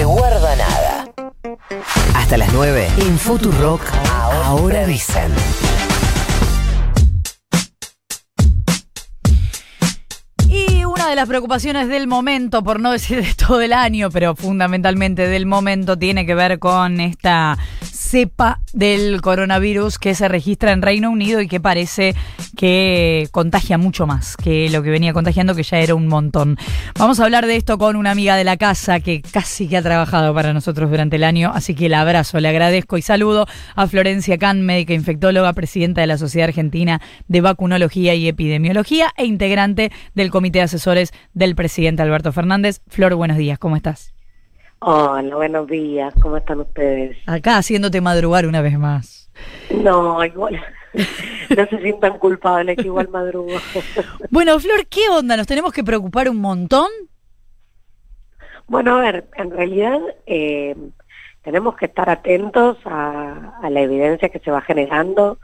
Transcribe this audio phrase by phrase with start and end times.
[0.00, 1.12] se guarda nada.
[2.14, 3.82] Hasta las 9 en Futurock.
[4.44, 5.30] Ahora dicen.
[10.48, 14.34] Y una de las preocupaciones del momento, por no decir de todo el año, pero
[14.34, 17.58] fundamentalmente del momento, tiene que ver con esta
[18.10, 22.16] cepa del coronavirus que se registra en Reino Unido y que parece
[22.56, 26.58] que contagia mucho más que lo que venía contagiando, que ya era un montón.
[26.98, 29.82] Vamos a hablar de esto con una amiga de la casa que casi que ha
[29.82, 33.86] trabajado para nosotros durante el año, así que el abrazo, le agradezco y saludo a
[33.86, 39.92] Florencia Can, médica infectóloga, presidenta de la Sociedad Argentina de Vacunología y Epidemiología e integrante
[40.14, 42.80] del Comité de Asesores del presidente Alberto Fernández.
[42.88, 44.19] Flor, buenos días, ¿cómo estás?
[44.82, 47.14] Hola, buenos días, ¿cómo están ustedes?
[47.26, 49.30] Acá haciéndote madrugar una vez más.
[49.70, 50.58] No, igual,
[50.94, 53.58] no se sientan culpables que igual madrugo.
[54.30, 55.36] Bueno, Flor, ¿qué onda?
[55.36, 56.88] ¿Nos tenemos que preocupar un montón?
[58.68, 60.74] Bueno, a ver, en realidad eh,
[61.42, 65.38] tenemos que estar atentos a, a la evidencia que se va generando.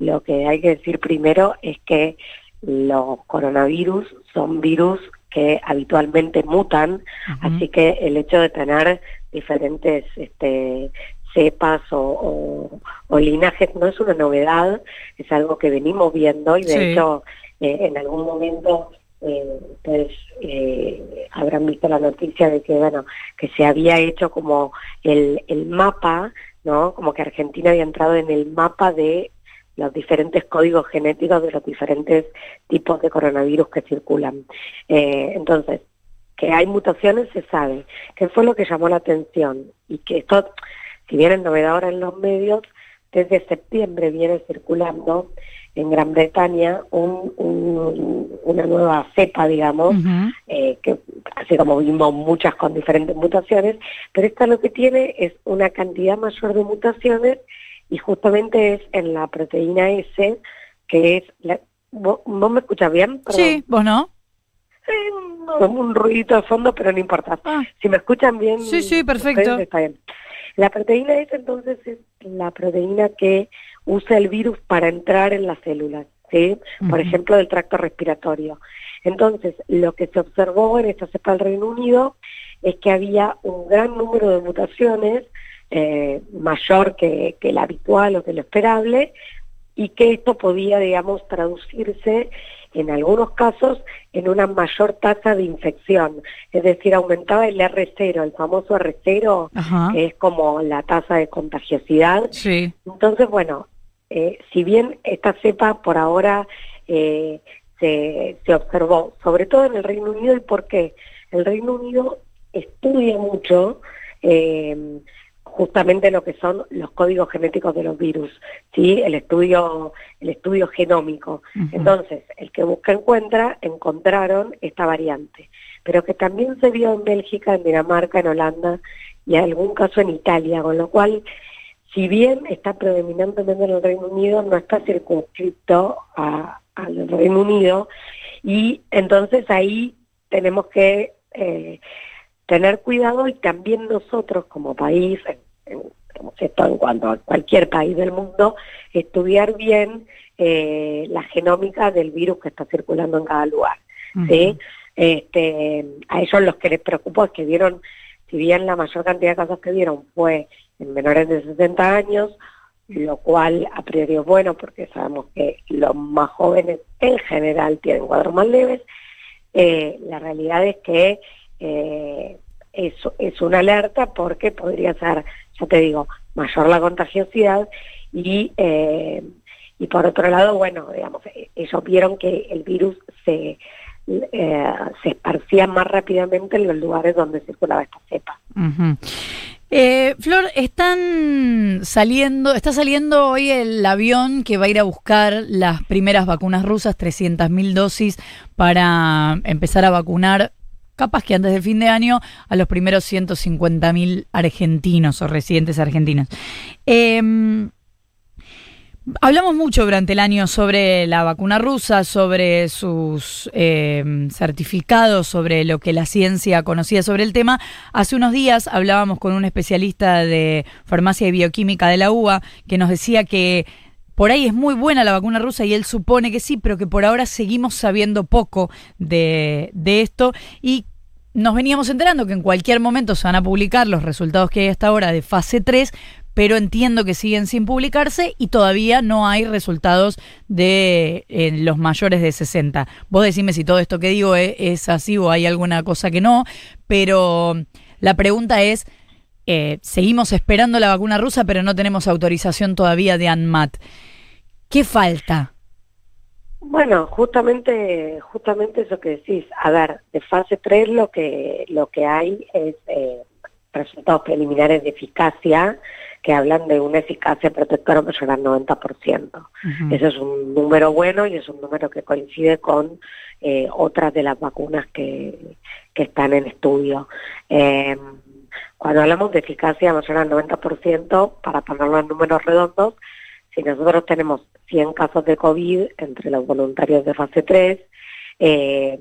[0.00, 2.18] Lo que hay que decir primero es que
[2.60, 5.00] los coronavirus son virus
[5.32, 7.02] que habitualmente mutan,
[7.40, 9.00] así que el hecho de tener
[9.32, 10.90] diferentes este,
[11.34, 14.82] cepas o, o, linajes no es una novedad,
[15.16, 17.24] es algo que venimos viendo y de hecho
[17.60, 20.08] eh, en algún momento eh, pues
[20.40, 23.06] eh, habrán visto la noticia de que bueno
[23.38, 24.72] que se había hecho como
[25.02, 26.32] el, el mapa,
[26.64, 26.94] ¿no?
[26.94, 29.30] Como que Argentina había entrado en el mapa de
[29.76, 32.26] los diferentes códigos genéticos de los diferentes
[32.68, 34.44] tipos de coronavirus que circulan.
[34.88, 35.80] Eh, entonces,
[36.36, 37.86] que hay mutaciones se sabe.
[38.16, 39.72] ¿Qué fue lo que llamó la atención?
[39.88, 40.50] Y que esto,
[41.08, 42.62] si bien es novedad ahora en los medios,
[43.12, 45.30] desde septiembre viene circulando
[45.74, 47.32] en Gran Bretaña un,
[48.42, 49.94] una nueva cepa, digamos,
[50.46, 50.98] eh, que
[51.36, 53.76] así como vimos muchas con diferentes mutaciones,
[54.12, 57.38] pero esta lo que tiene es una cantidad mayor de mutaciones
[57.92, 60.40] y justamente es en la proteína S,
[60.88, 61.24] que es...
[61.40, 61.60] La,
[61.90, 63.20] ¿vos, me escuchas bien?
[63.28, 64.08] Sí, vos no.
[64.86, 64.92] Sí,
[65.60, 67.38] un, un ruidito de fondo, pero no importa.
[67.44, 67.62] Ah.
[67.82, 68.62] Si me escuchan bien...
[68.62, 69.58] Sí, sí, perfecto.
[69.58, 70.00] Está bien.
[70.56, 73.50] La proteína S entonces es la proteína que
[73.84, 76.58] usa el virus para entrar en las células, ¿sí?
[76.88, 78.58] Por ejemplo, del tracto respiratorio.
[79.04, 82.16] Entonces, lo que se observó en esta cepa del Reino Unido
[82.62, 85.24] es que había un gran número de mutaciones
[85.74, 89.14] eh, mayor que, que el habitual o que lo esperable,
[89.74, 92.28] y que esto podía, digamos, traducirse
[92.74, 96.22] en algunos casos en una mayor tasa de infección,
[96.52, 102.28] es decir, aumentaba el R0, el famoso R0, que es como la tasa de contagiosidad.
[102.32, 102.72] Sí.
[102.86, 103.66] Entonces, bueno,
[104.10, 106.46] eh, si bien esta cepa por ahora
[106.86, 107.40] eh,
[107.80, 110.94] se, se observó, sobre todo en el Reino Unido, ¿y por qué?
[111.30, 112.18] El Reino Unido
[112.52, 113.80] estudia mucho
[114.20, 115.00] eh,
[115.52, 118.30] justamente lo que son los códigos genéticos de los virus,
[118.74, 119.02] ¿sí?
[119.02, 121.42] el estudio el estudio genómico.
[121.72, 125.50] Entonces, el que busca encuentra, encontraron esta variante,
[125.82, 128.80] pero que también se vio en Bélgica, en Dinamarca, en Holanda
[129.26, 131.22] y en algún caso en Italia, con lo cual,
[131.92, 137.88] si bien está predominantemente en el Reino Unido, no está circunscrito al Reino Unido
[138.42, 139.94] y entonces ahí
[140.30, 141.80] tenemos que eh,
[142.52, 145.18] tener cuidado y también nosotros como país,
[146.38, 148.56] esto en cuanto a cualquier país del mundo,
[148.92, 153.78] estudiar bien eh, la genómica del virus que está circulando en cada lugar.
[154.28, 154.58] ¿sí?
[154.94, 157.80] este, a ellos los que les preocupó es que vieron,
[158.28, 160.46] si bien la mayor cantidad de casos que vieron fue
[160.78, 162.36] en menores de 60 años,
[162.88, 168.06] lo cual a priori es bueno porque sabemos que los más jóvenes en general tienen
[168.06, 168.82] cuadros más leves,
[169.54, 171.18] eh, la realidad es que
[171.64, 172.36] eh,
[172.72, 175.24] es, es una alerta porque podría ser,
[175.60, 177.68] ya te digo, mayor la contagiosidad
[178.12, 179.22] y, eh,
[179.78, 181.22] y por otro lado, bueno, digamos,
[181.54, 183.58] ellos vieron que el virus se,
[184.06, 188.40] eh, se esparcía más rápidamente en los lugares donde circulaba esta cepa.
[189.74, 195.44] Eh, Flor, están saliendo, está saliendo hoy el avión que va a ir a buscar
[195.48, 198.18] las primeras vacunas rusas, 300.000 dosis
[198.54, 200.52] para empezar a vacunar
[200.96, 206.28] capaz que antes de fin de año, a los primeros 150.000 argentinos o residentes argentinos.
[206.86, 207.70] Em,
[209.20, 215.78] hablamos mucho durante el año sobre la vacuna rusa, sobre sus em, certificados, sobre lo
[215.78, 217.60] que la ciencia conocía sobre el tema.
[217.92, 222.78] Hace unos días hablábamos con un especialista de farmacia y bioquímica de la UBA que
[222.78, 223.66] nos decía que
[224.14, 226.86] por ahí es muy buena la vacuna rusa y él supone que sí, pero que
[226.86, 230.86] por ahora seguimos sabiendo poco de, de esto y
[231.34, 234.68] nos veníamos enterando que en cualquier momento se van a publicar los resultados que hay
[234.68, 235.90] hasta ahora de fase 3,
[236.34, 240.18] pero entiendo que siguen sin publicarse y todavía no hay resultados
[240.48, 242.88] de eh, los mayores de 60.
[243.08, 246.20] Vos decime si todo esto que digo es, es así o hay alguna cosa que
[246.20, 246.44] no,
[246.86, 247.54] pero
[248.00, 248.84] la pregunta es,
[249.46, 253.76] eh, seguimos esperando la vacuna rusa, pero no tenemos autorización todavía de ANMAT.
[254.68, 255.52] ¿Qué falta?
[256.60, 259.44] Bueno, justamente, justamente eso que decís.
[259.60, 263.22] A ver, de fase 3 lo que, lo que hay es eh,
[263.72, 265.78] resultados preliminares de eficacia
[266.22, 269.48] que hablan de una eficacia protectora mayor al 90%.
[269.90, 273.00] Eso es un número bueno y es un número que coincide con
[273.40, 275.56] eh, otras de las vacunas que,
[275.92, 277.08] que están en estudio.
[277.48, 277.96] Eh,
[278.78, 282.94] cuando hablamos de eficacia mayor al 90%, para ponerlo en números redondos,
[283.54, 287.78] si nosotros tenemos 100 casos de COVID entre los voluntarios de fase 3,
[288.38, 288.98] eh,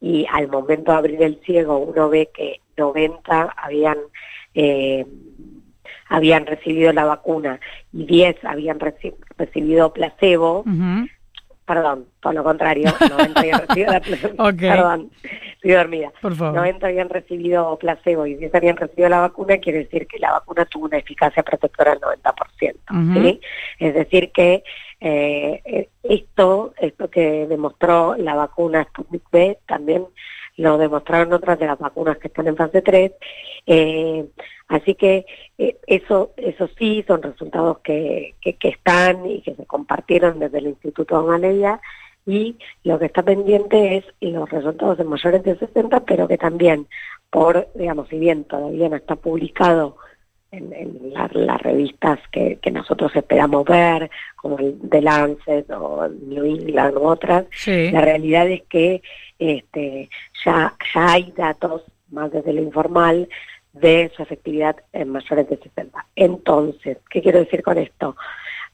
[0.00, 3.98] y al momento de abrir el ciego uno ve que 90 habían
[4.54, 5.06] eh,
[6.08, 7.60] habían recibido la vacuna
[7.92, 10.64] y 10 habían recibido placebo,
[11.64, 15.10] perdón, por lo contrario, 90 habían recibido la placebo, perdón,
[15.60, 20.06] estoy dormida, Por 90 habían recibido placebo y 10 habían recibido la vacuna, quiere decir
[20.06, 23.40] que la vacuna tuvo una eficacia protectora del 90%, ¿sí?
[23.78, 24.64] Es decir que
[25.00, 30.06] eh, esto, esto que demostró la vacuna Sputnik B también
[30.56, 33.12] lo demostraron otras de las vacunas que están en fase 3.
[33.66, 34.26] Eh,
[34.68, 35.26] así que
[35.58, 40.68] eh, eso, eso sí son resultados que, que, están y que se compartieron desde el
[40.68, 41.78] Instituto de
[42.26, 46.86] y lo que está pendiente es los resultados de mayores de 60, pero que también
[47.30, 49.96] por, digamos, si bien todavía no está publicado
[50.50, 57.02] en, las revistas que, nosotros esperamos ver, como el The Lancet o New England u
[57.02, 59.02] otras, la realidad es que
[59.38, 60.10] este,
[60.44, 63.28] ya, ya hay datos, más desde lo informal,
[63.72, 66.06] de su efectividad en mayores de 60.
[66.16, 68.16] Entonces, ¿qué quiero decir con esto?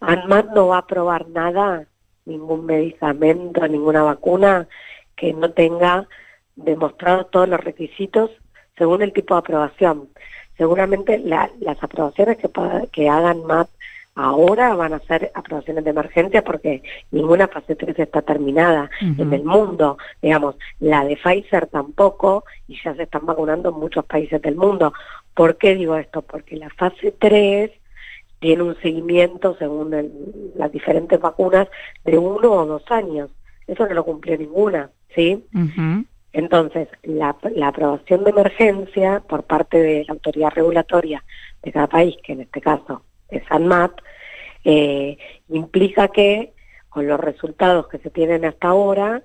[0.01, 1.87] ANMAT no va a probar nada,
[2.27, 4.69] ningún medicamento, ninguna vacuna
[5.17, 6.07] que no tenga
[6.55, 8.31] demostrado todos los requisitos
[8.77, 10.09] según el tipo de aprobación
[10.57, 12.51] seguramente las aprobaciones que,
[12.93, 13.69] que hagan MAP
[14.15, 19.45] ahora van a ser aprobaciones de emergencia porque ninguna fase 3 está terminada en el
[19.45, 19.99] mundo.
[20.23, 24.95] Digamos, la de Pfizer tampoco y ya se están vacunando en muchos países del mundo.
[25.35, 26.23] ¿Por qué digo esto?
[26.23, 27.71] Porque la fase 3
[28.39, 31.69] tiene un seguimiento según las diferentes vacunas
[32.05, 33.31] de uno o dos años.
[33.67, 35.45] Eso no lo cumplió ninguna, ¿sí?
[36.33, 37.35] Entonces, la,
[37.65, 41.25] aprobación de emergencia por parte de la autoridad regulatoria
[41.63, 43.93] de cada país, que en este caso es ANMAT,
[44.65, 45.17] eh,
[45.49, 46.53] implica que
[46.91, 49.23] con los resultados que se tienen hasta ahora,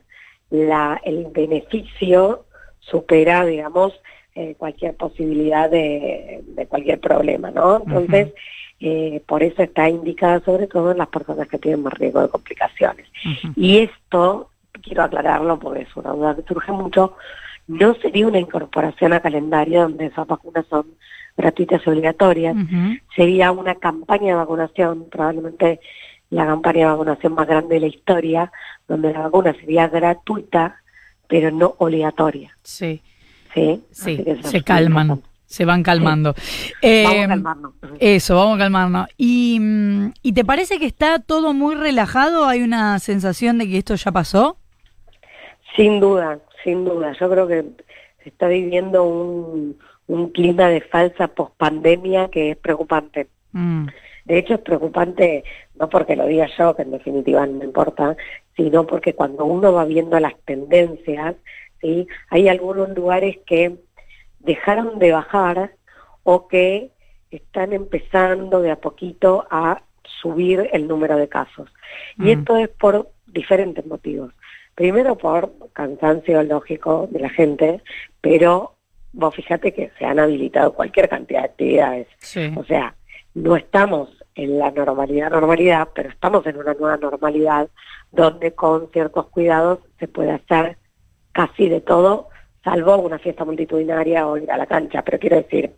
[0.50, 2.46] el beneficio
[2.80, 3.94] supera, digamos,
[4.36, 7.84] eh, cualquier posibilidad de, cualquier problema, ¿no?
[7.86, 8.34] Entonces,
[8.82, 12.30] eh, por eso está indicada sobre todo en las personas que tienen más riesgo de
[12.30, 13.08] complicaciones.
[13.56, 14.50] Y esto
[14.82, 17.16] quiero aclararlo porque es una duda que surge mucho,
[17.68, 20.88] no sería una incorporación a calendario donde esas vacunas son
[21.38, 22.56] gratuitas y obligatorias,
[23.16, 25.80] sería una campaña de vacunación, probablemente
[26.32, 28.52] la campaña de vacunación más grande de la historia,
[28.88, 30.82] donde la vacuna sería gratuita,
[31.28, 32.58] pero no obligatoria.
[32.64, 33.02] Sí.
[33.54, 35.22] Sí, sí se calman.
[35.52, 36.34] Se van calmando.
[36.82, 37.74] Eh, vamos a calmarnos.
[38.00, 39.08] Eso, vamos a calmarnos.
[39.18, 42.46] ¿Y, mm, ¿Y te parece que está todo muy relajado?
[42.46, 44.56] ¿Hay una sensación de que esto ya pasó?
[45.76, 47.14] Sin duda, sin duda.
[47.20, 47.66] Yo creo que
[48.24, 49.78] se está viviendo un,
[50.34, 53.28] clima de falsa pospandemia que es preocupante.
[53.52, 53.88] Mm.
[54.24, 55.44] De hecho, es preocupante
[55.76, 58.16] no porque lo diga yo, que en definitiva no me importa,
[58.56, 61.36] sino porque cuando uno va viendo las tendencias,
[61.82, 62.08] ¿sí?
[62.30, 63.78] hay algunos lugares que
[64.44, 65.72] dejaron de bajar
[66.24, 66.92] o que
[67.30, 69.84] están empezando de a poquito a
[70.22, 71.70] subir el número de casos.
[72.18, 72.40] Y mm.
[72.40, 74.34] esto es por diferentes motivos.
[74.76, 77.82] Primero por cansancio lógico de la gente,
[78.20, 78.76] pero
[79.14, 82.08] vos fíjate que se han habilitado cualquier cantidad de actividades.
[82.56, 82.96] O sea,
[83.34, 87.70] no estamos en la normalidad, normalidad, pero estamos en una nueva normalidad
[88.12, 90.78] donde con ciertos cuidados se puede hacer
[91.32, 92.30] casi de todo,
[92.64, 95.02] salvo una fiesta multitudinaria o ir a la cancha.
[95.04, 95.72] Pero quiero decir,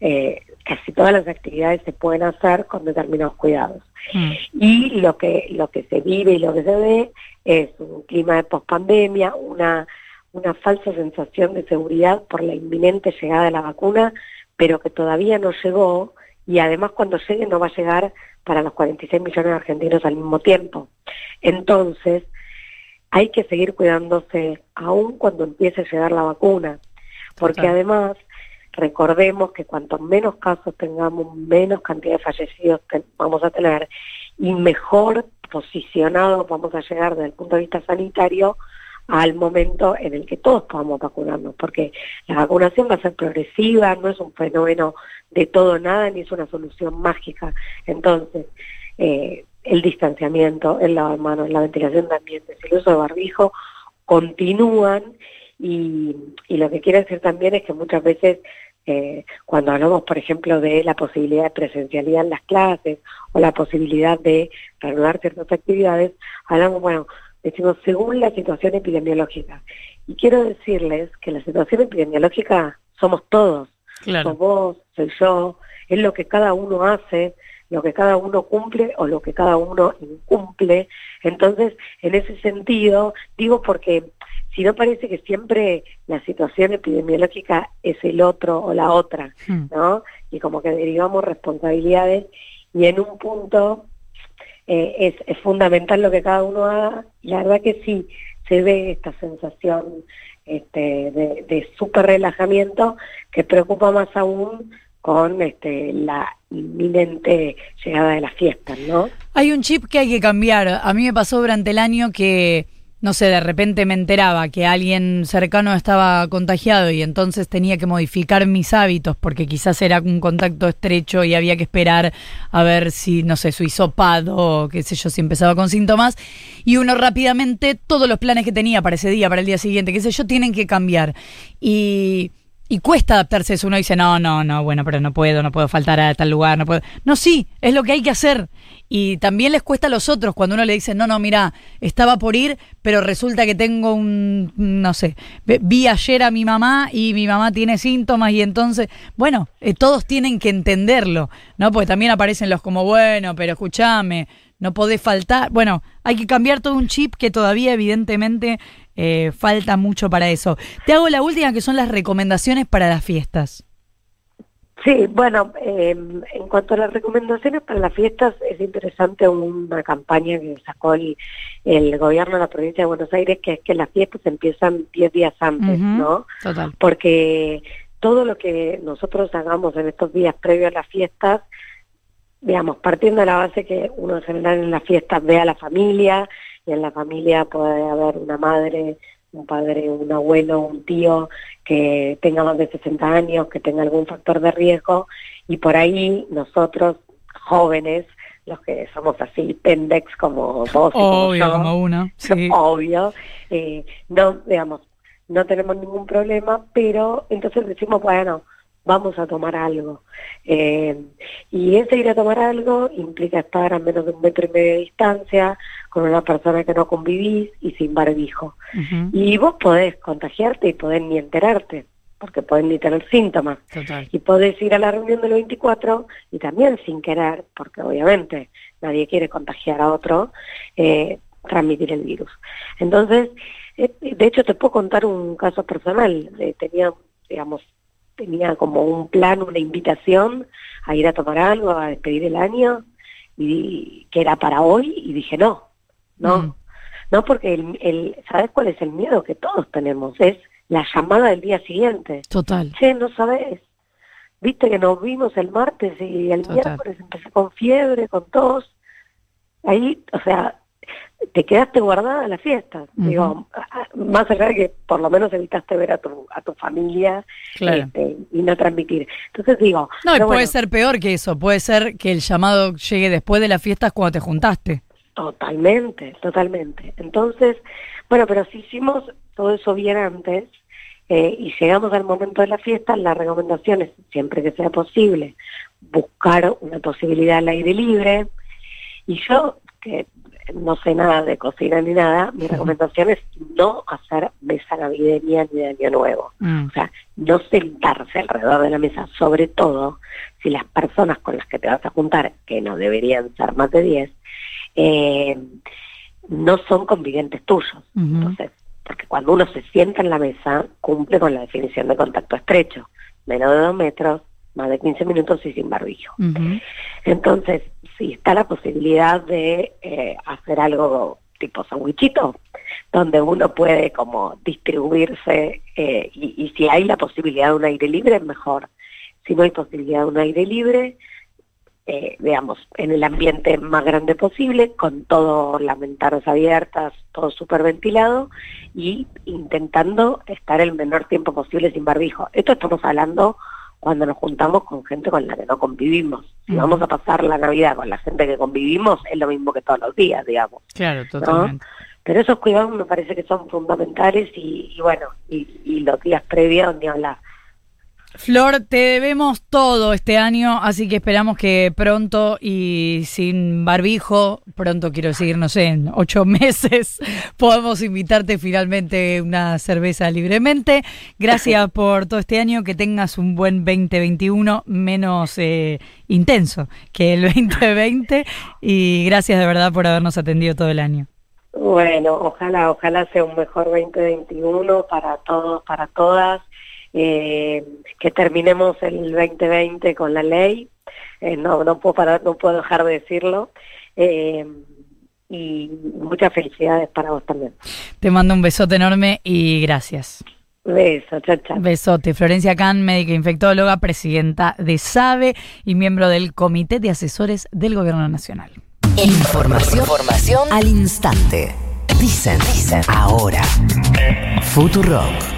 [0.00, 3.82] eh, casi todas las actividades se pueden hacer con determinados cuidados.
[4.12, 4.32] Mm.
[4.60, 7.12] Y lo que, lo que se vive y lo que se ve
[7.44, 9.86] es un clima de pospandemia, una,
[10.32, 14.12] una falsa sensación de seguridad por la inminente llegada de la vacuna,
[14.56, 16.14] pero que todavía no llegó
[16.46, 18.12] y además cuando llegue no va a llegar
[18.44, 20.88] para los 46 millones de argentinos al mismo tiempo.
[21.40, 22.24] Entonces,
[23.14, 26.80] hay que seguir cuidándose aún cuando empiece a llegar la vacuna,
[27.36, 28.16] porque además
[28.72, 32.80] recordemos que cuanto menos casos tengamos, menos cantidad de fallecidos
[33.16, 33.88] vamos a tener
[34.36, 38.56] y mejor posicionados vamos a llegar desde el punto de vista sanitario
[39.06, 41.92] al momento en el que todos podamos vacunarnos, porque
[42.26, 44.96] la vacunación va a ser progresiva, no es un fenómeno
[45.30, 47.54] de todo nada, ni es una solución mágica.
[47.86, 48.46] Entonces,
[48.98, 53.52] eh, el distanciamiento, el lavado de manos, la ventilación de ambientes, el uso de barbijo,
[54.04, 55.02] continúan
[55.58, 56.14] y,
[56.48, 58.38] y lo que quiero decir también es que muchas veces
[58.86, 62.98] eh, cuando hablamos, por ejemplo, de la posibilidad de presencialidad en las clases
[63.32, 66.12] o la posibilidad de reanudar ciertas actividades,
[66.46, 67.06] hablamos, bueno,
[67.42, 69.62] decimos según la situación epidemiológica.
[70.06, 73.68] Y quiero decirles que la situación epidemiológica somos todos.
[74.02, 74.34] Claro.
[74.34, 77.34] vos, soy yo, es lo que cada uno hace,
[77.70, 80.88] lo que cada uno cumple o lo que cada uno incumple.
[81.22, 84.04] Entonces, en ese sentido, digo porque
[84.54, 89.66] si no parece que siempre la situación epidemiológica es el otro o la otra, hmm.
[89.70, 90.04] ¿no?
[90.30, 92.26] Y como que derivamos responsabilidades
[92.72, 93.86] y en un punto
[94.66, 97.06] eh, es, fundamental lo que cada uno haga.
[97.22, 98.08] La verdad que sí,
[98.48, 100.04] se ve esta sensación
[100.46, 102.96] este, de, de súper relajamiento
[103.32, 104.70] que preocupa más aún
[105.04, 109.10] con este, la inminente llegada de las fiestas, ¿no?
[109.34, 110.80] Hay un chip que hay que cambiar.
[110.82, 112.66] A mí me pasó durante el año que
[113.02, 117.84] no sé, de repente me enteraba que alguien cercano estaba contagiado y entonces tenía que
[117.84, 122.14] modificar mis hábitos porque quizás era un contacto estrecho y había que esperar
[122.50, 126.16] a ver si, no sé, su hisopado o qué sé yo, si empezaba con síntomas.
[126.64, 129.92] Y uno rápidamente, todos los planes que tenía para ese día, para el día siguiente,
[129.92, 131.14] qué sé yo, tienen que cambiar.
[131.60, 132.30] Y
[132.74, 133.68] y cuesta adaptarse a eso.
[133.68, 136.58] Uno dice, no, no, no, bueno, pero no puedo, no puedo faltar a tal lugar,
[136.58, 136.80] no puedo.
[137.04, 138.48] No, sí, es lo que hay que hacer.
[138.88, 142.18] Y también les cuesta a los otros cuando uno le dice, no, no, mira, estaba
[142.18, 145.14] por ir, pero resulta que tengo un, no sé,
[145.44, 150.04] vi ayer a mi mamá y mi mamá tiene síntomas y entonces, bueno, eh, todos
[150.04, 151.70] tienen que entenderlo, ¿no?
[151.70, 154.26] Porque también aparecen los como, bueno, pero escúchame,
[154.58, 155.50] no podés faltar.
[155.50, 158.58] Bueno, hay que cambiar todo un chip que todavía evidentemente
[158.96, 160.56] eh, falta mucho para eso.
[160.86, 163.64] Te hago la última, que son las recomendaciones para las fiestas.
[164.84, 170.38] Sí, bueno, em, en cuanto a las recomendaciones para las fiestas, es interesante una campaña
[170.38, 171.16] que sacó el,
[171.98, 175.34] gobierno de la provincia de Buenos Aires, que es que las fiestas empiezan 10 días
[175.40, 176.26] antes, ¿no?
[176.42, 176.72] Total.
[176.78, 177.62] Porque
[178.00, 181.40] todo lo que nosotros hagamos en estos días previos a las fiestas,
[182.44, 185.54] digamos, partiendo de la base que uno en general en las fiestas ve a la
[185.54, 186.28] familia,
[186.66, 188.98] y en la familia puede haber una madre,
[189.32, 191.30] un padre, un abuelo, un tío
[191.64, 195.08] que tenga más de 60 años, que tenga algún factor de riesgo
[195.48, 196.96] y por ahí nosotros
[197.32, 198.04] jóvenes,
[198.44, 202.10] los que somos así pendex como vos obvio, como, uno,
[202.52, 203.14] obvio,
[203.48, 204.82] eh, no, digamos,
[205.28, 208.42] no tenemos ningún problema, pero entonces decimos, bueno,
[208.84, 210.02] vamos a tomar algo.
[210.44, 210.96] Eh,
[211.50, 214.72] y ese ir a tomar algo implica estar a menos de un metro y medio
[214.74, 218.56] de distancia con una persona que no convivís y sin barbijo.
[219.12, 221.86] Y vos podés contagiarte y podés ni enterarte,
[222.18, 223.58] porque podés ni tener síntomas.
[224.10, 228.50] Y podés ir a la reunión del 24 y también sin querer, porque obviamente
[228.82, 230.32] nadie quiere contagiar a otro,
[230.76, 232.30] eh, transmitir el virus.
[232.80, 233.30] Entonces,
[233.76, 236.28] eh, de hecho te puedo contar un caso personal.
[236.58, 236.92] tenía,
[237.28, 237.62] digamos,
[238.16, 240.46] tenía como un plan, una invitación
[240.84, 242.84] a ir a tomar algo, a despedir el año,
[243.36, 245.68] y que era para hoy, y dije no,
[246.18, 246.54] no, mm.
[247.10, 250.14] no porque el, el, ¿sabes cuál es el miedo que todos tenemos?
[250.20, 252.22] Es la llamada del día siguiente.
[252.28, 252.72] Total.
[252.78, 253.60] Che, no sabes.
[254.40, 258.70] Viste que nos vimos el martes y el miércoles empecé con fiebre, con tos.
[259.62, 260.60] Ahí, o sea,
[261.32, 262.86] te quedaste guardada en la fiesta.
[262.94, 263.48] Digo,
[263.94, 267.24] más allá de que por lo menos evitaste ver a tu, a tu familia
[267.58, 269.08] este, y no transmitir.
[269.28, 269.88] Entonces digo...
[270.04, 271.38] No, puede ser peor que eso.
[271.38, 274.82] Puede ser que el llamado llegue después de las fiestas cuando te juntaste.
[275.14, 276.92] Totalmente, totalmente.
[276.96, 277.56] Entonces,
[278.08, 280.44] bueno, pero si hicimos todo eso bien antes
[281.08, 285.36] eh, y llegamos al momento de la fiesta, la recomendación es, siempre que sea posible,
[285.80, 288.26] buscar una posibilidad al aire libre.
[289.06, 290.06] Y yo, que
[290.52, 293.18] no sé nada de cocina ni nada, mi recomendación es
[293.56, 296.32] no hacer mesa navideña ni de año nuevo.
[296.38, 296.66] Mm.
[296.66, 300.00] O sea, no sentarse alrededor de la mesa, sobre todo
[300.42, 303.70] si las personas con las que te vas a juntar, que no deberían ser más
[303.70, 304.10] de 10,
[304.76, 305.38] eh,
[306.28, 307.82] no son convivientes tuyos.
[307.96, 308.50] Entonces,
[308.84, 312.88] porque cuando uno se sienta en la mesa, cumple con la definición de contacto estrecho,
[313.26, 314.22] menos de dos metros,
[314.54, 316.14] más de 15 minutos y sin barbijo.
[317.04, 317.62] Entonces,
[317.98, 322.36] si está la posibilidad de eh, hacer algo tipo sandwichito,
[322.92, 328.20] donde uno puede como distribuirse eh, y, si hay la posibilidad de un aire libre,
[328.20, 328.68] mejor.
[329.26, 330.98] Si no hay posibilidad de un aire libre,
[331.86, 337.62] eh, digamos, en el ambiente más grande posible, con todo las ventanas abiertas, todo súper
[337.62, 338.30] ventilado
[338.74, 342.28] y intentando estar el menor tiempo posible sin barbijo.
[342.32, 343.36] Esto estamos hablando
[343.80, 346.33] cuando nos juntamos con gente con la que no convivimos.
[346.46, 349.62] Si vamos a pasar la Navidad con la gente que convivimos, es lo mismo que
[349.62, 350.62] todos los días, digamos.
[350.74, 351.64] Claro, totalmente.
[352.02, 356.76] Pero esos cuidados me parece que son fundamentales y, bueno, y, y, los días previos
[356.76, 357.16] ni hablar.
[358.16, 364.92] Flor, te debemos todo este año, así que esperamos que pronto y sin barbijo, pronto
[364.92, 367.00] quiero decir, no sé, en ocho meses,
[367.36, 370.82] podamos invitarte finalmente una cerveza libremente.
[371.18, 377.22] Gracias por todo este año, que tengas un buen 2021 menos eh, intenso que el
[377.22, 378.24] 2020
[378.60, 381.08] y gracias de verdad por habernos atendido todo el año.
[381.52, 386.42] Bueno, ojalá, ojalá sea un mejor 2021 para todos, para todas
[386.94, 387.64] eh,
[387.98, 390.68] que terminemos el 2020 con la ley,
[391.20, 393.50] eh, no, no, puedo parar, no puedo dejar de decirlo.
[393.96, 394.46] Eh,
[395.28, 397.54] y muchas felicidades para vos también.
[397.98, 400.24] Te mando un besote enorme y gracias.
[400.64, 401.56] Beso, chao, chao.
[401.60, 402.14] Besote.
[402.14, 405.34] Florencia Can, médica infectóloga, presidenta de SABE
[405.64, 408.50] y miembro del Comité de Asesores del Gobierno Nacional.
[408.96, 411.54] Información, Información al instante.
[412.00, 413.42] Dicen, dicen, ahora.
[414.42, 415.34] Futurock.